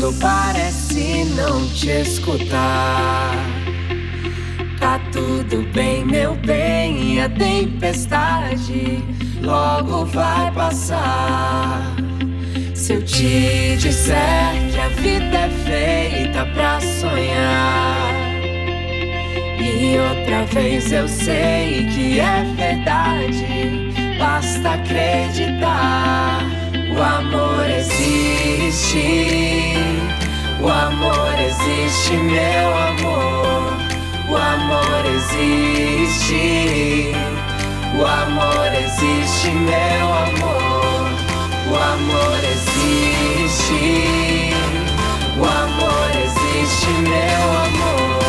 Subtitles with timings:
[0.00, 3.34] mundo parece não te escutar.
[4.78, 9.04] Tá tudo bem, meu bem, a tempestade
[9.42, 11.94] logo vai passar.
[12.74, 18.14] Se eu te disser que a vida é feita pra sonhar.
[19.58, 26.69] E outra vez eu sei que é verdade, basta acreditar.
[26.90, 28.98] O amor existe,
[30.60, 33.72] o amor existe, meu amor.
[34.28, 36.34] O amor existe,
[37.98, 40.60] o amor existe, meu amor.
[41.70, 43.82] O amor existe,
[45.38, 48.19] o amor existe, meu amor.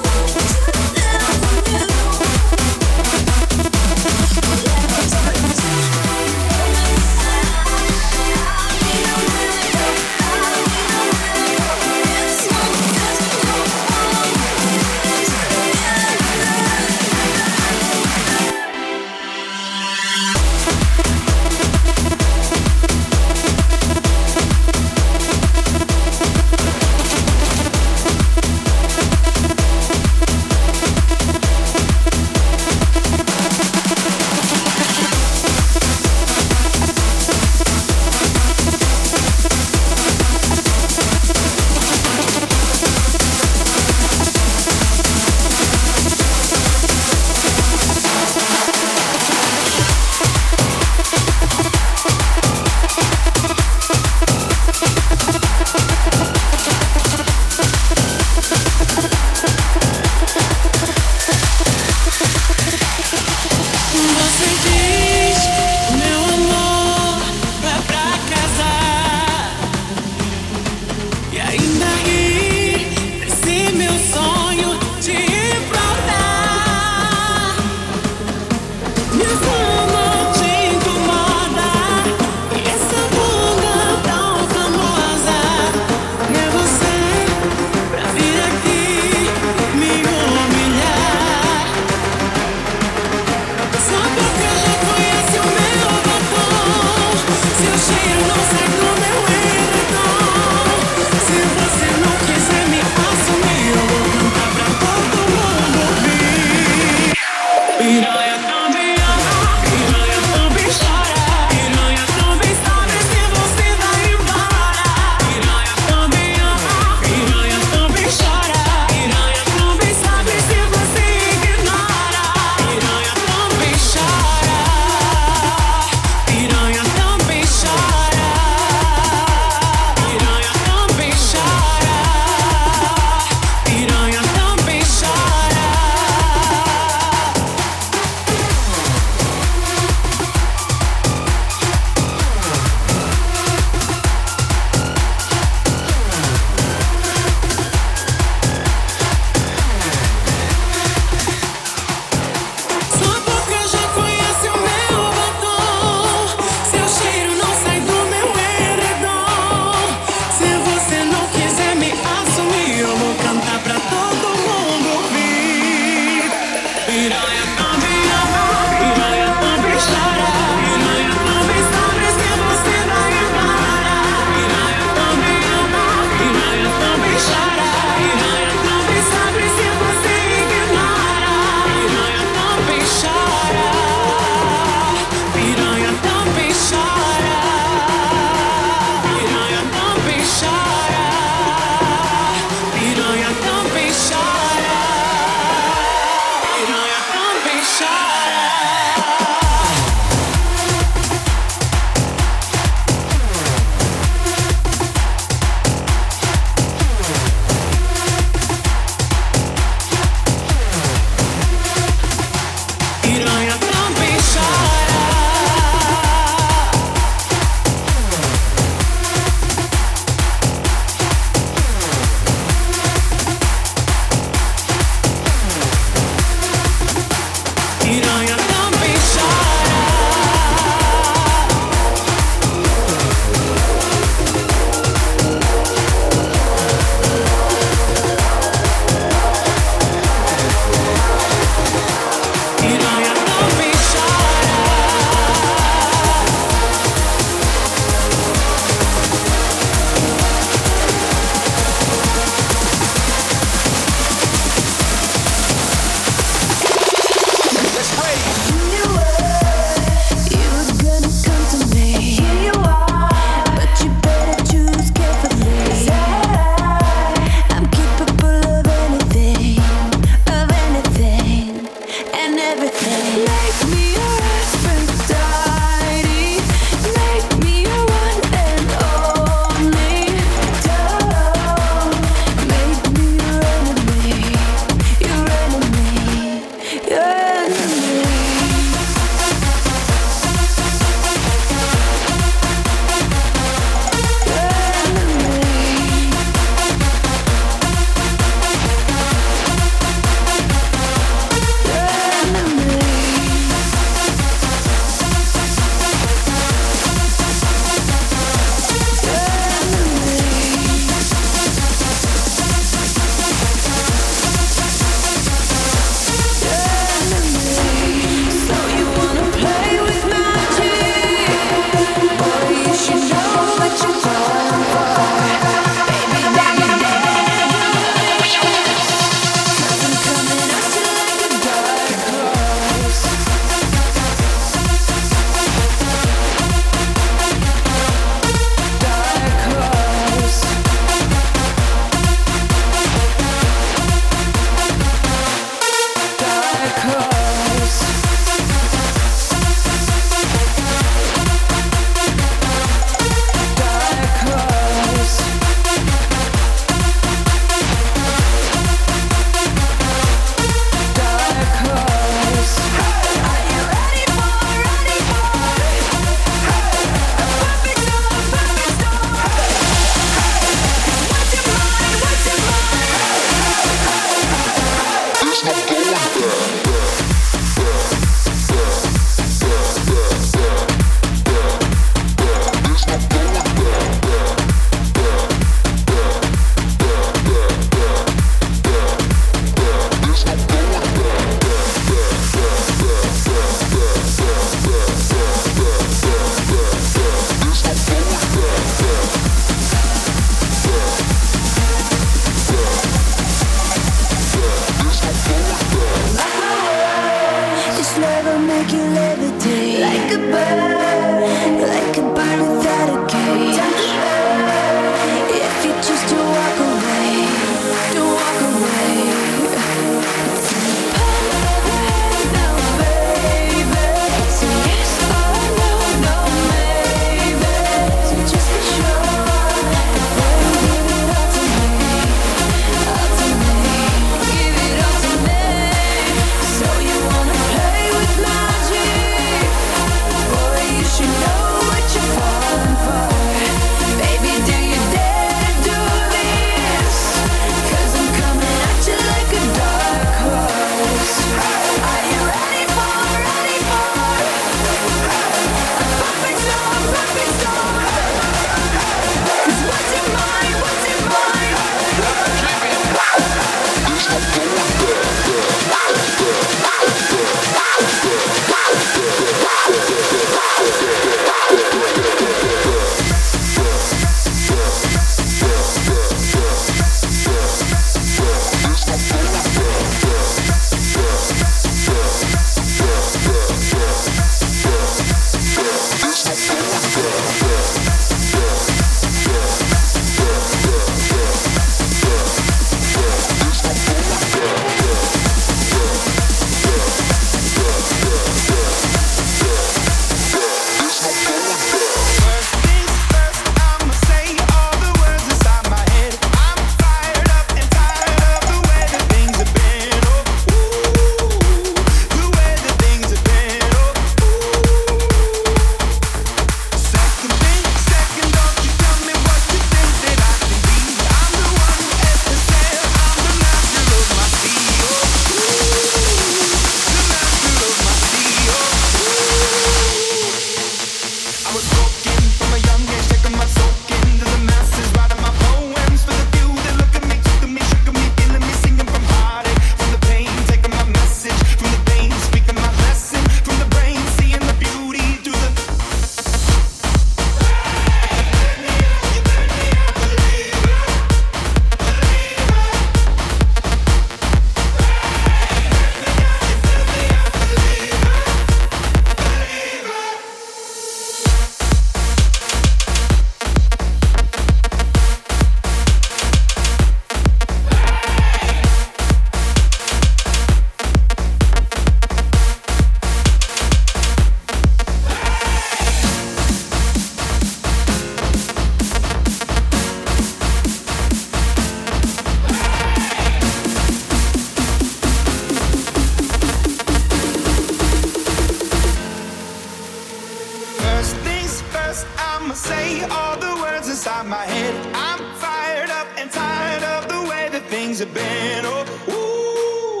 [598.00, 600.00] things have been, oh, ooh,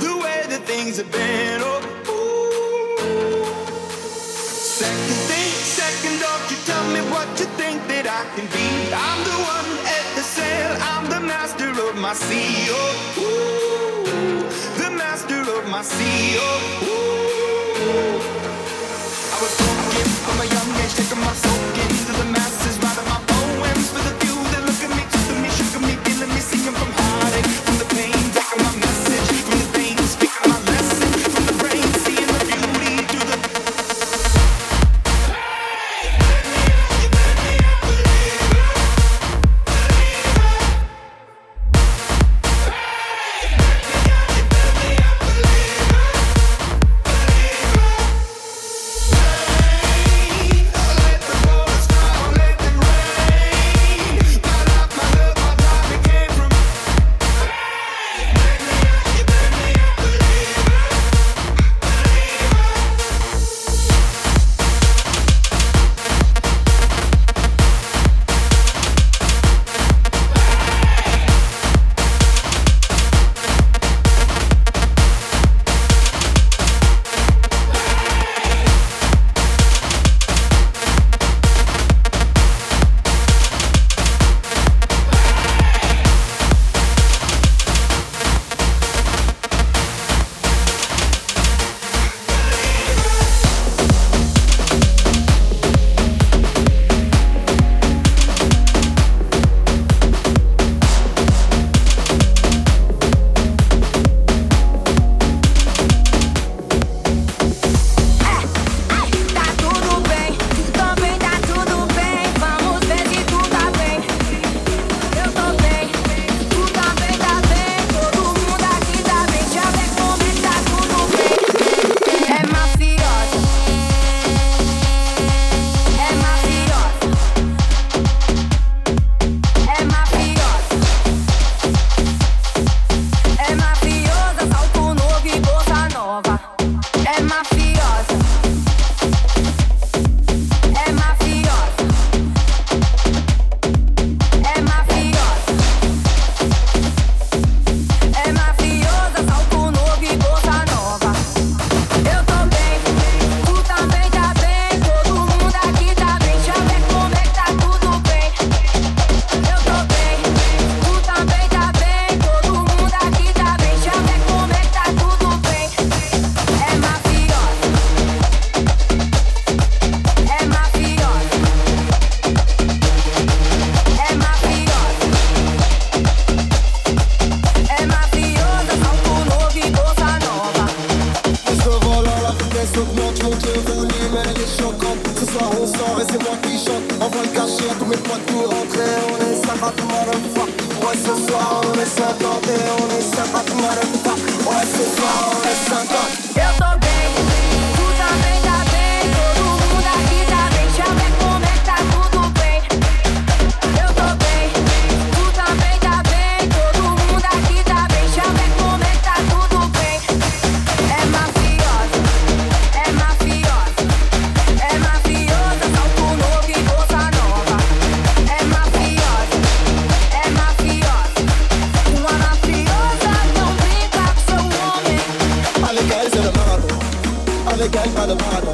[0.00, 3.44] the way that things have been, oh, ooh.
[4.22, 5.50] Second thing,
[5.82, 8.68] second, don't you tell me what you think that I can be.
[8.94, 14.46] I'm the one at the sail, I'm the master of my sea, oh, ooh,
[14.82, 18.22] the master of my sea, oh, ooh.
[19.34, 22.85] I was broken from a young age, taking my soul into the masses.
[227.66, 228.45] the got by the bar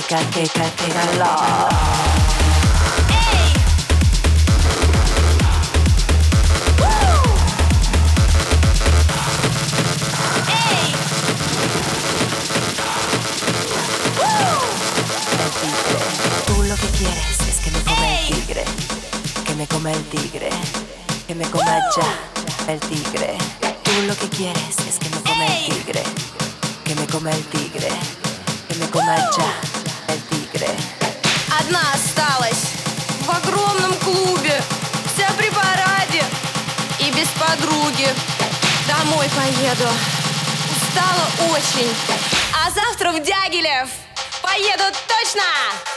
[0.00, 1.94] chica, chica, chica, love.
[19.56, 20.50] me coma el tigre,
[21.28, 23.38] que me coma ya el tigre.
[23.84, 26.02] Tú lo que quieres es que me coma el tigre,
[26.84, 27.88] que me coma el tigre,
[28.68, 29.83] que me coma ya.
[30.64, 30.94] Tigre.
[31.60, 32.72] Одна осталась
[33.20, 34.62] в огромном клубе,
[35.14, 36.24] вся при параде
[36.98, 38.08] и без подруги.
[38.86, 39.88] Домой поеду,
[40.70, 41.94] устала очень,
[42.54, 43.88] а завтра в Дягилев
[44.42, 45.93] поеду точно.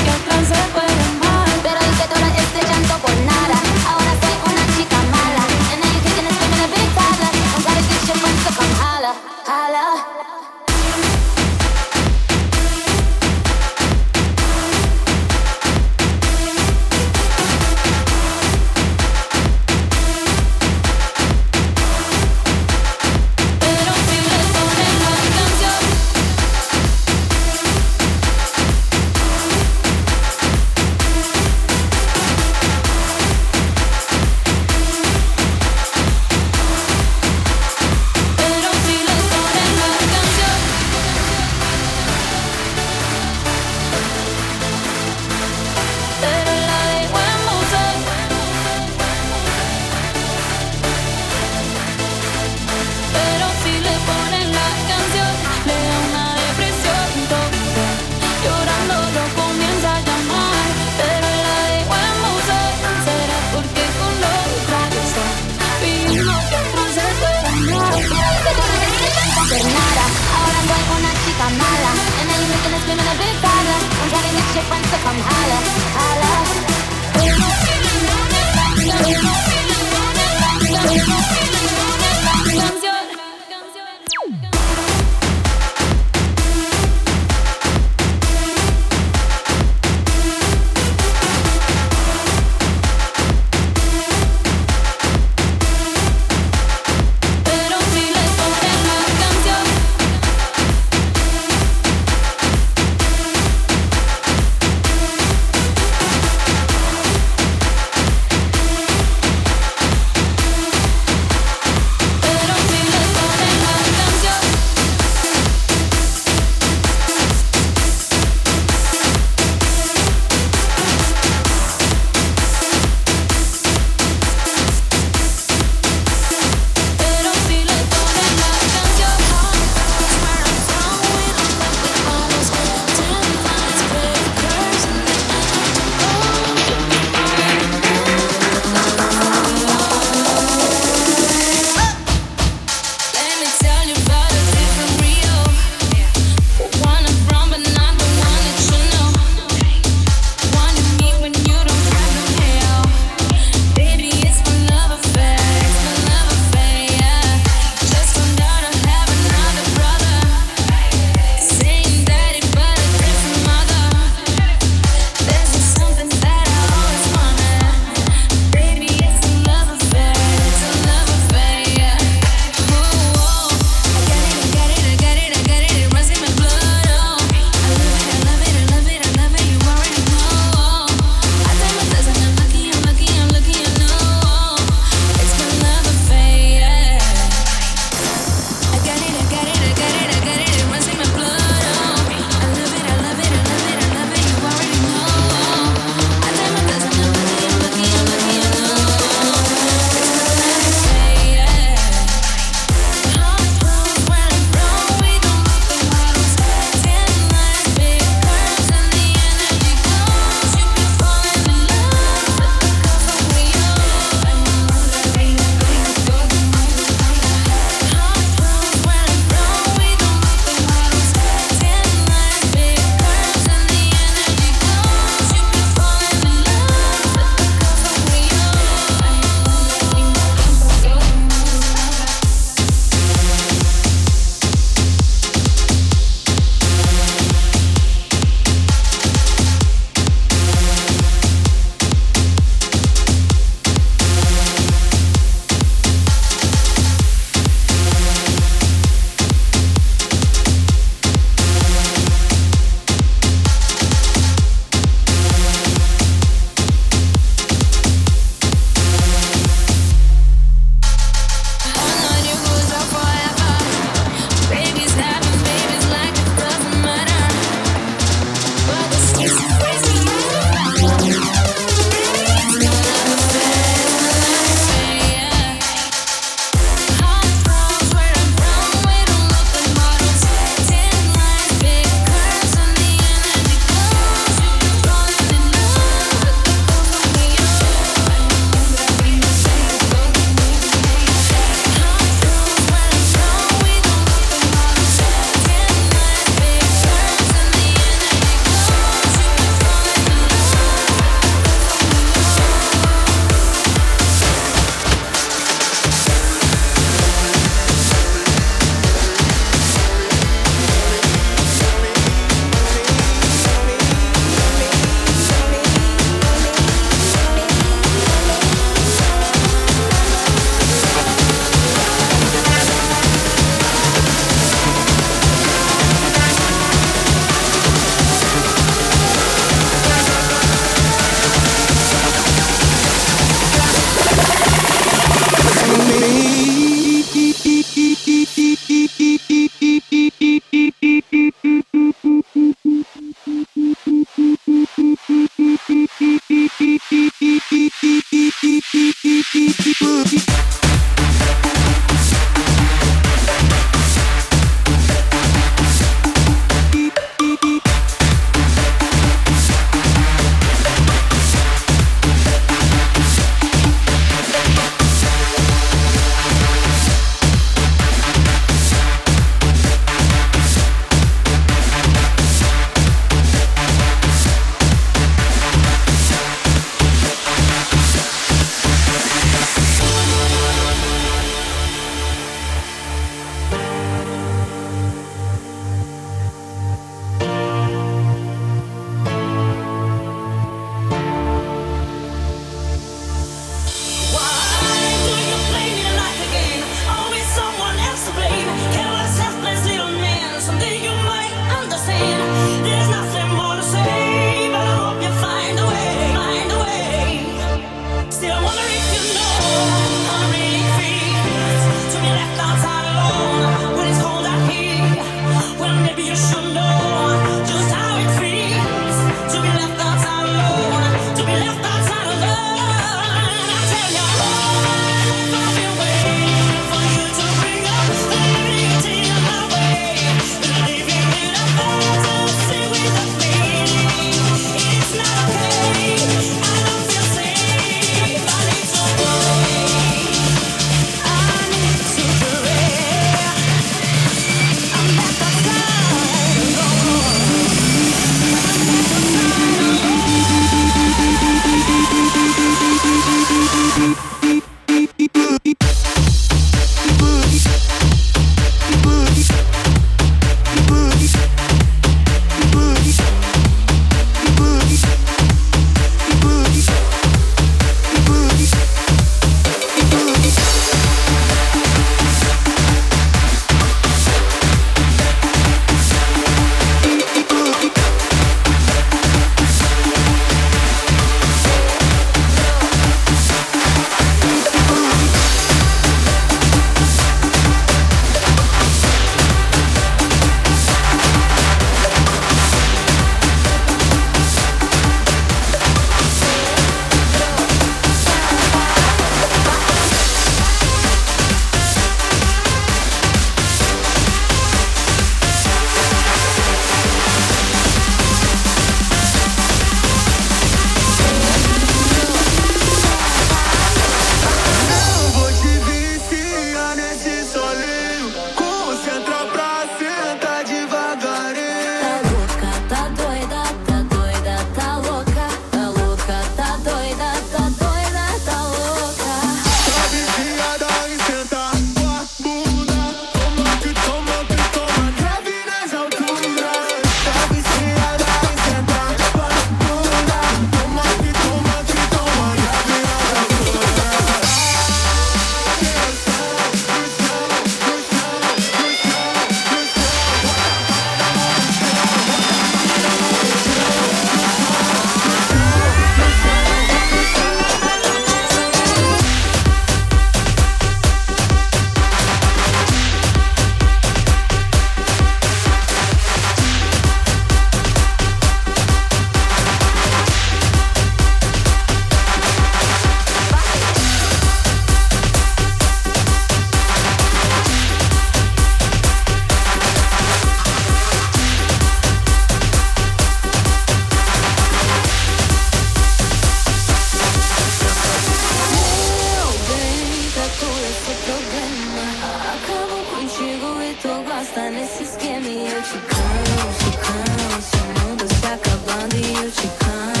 [594.31, 597.57] gosta nesse esquema e eu te canso, canso.
[597.57, 600.00] O mundo se acabando e eu te canso.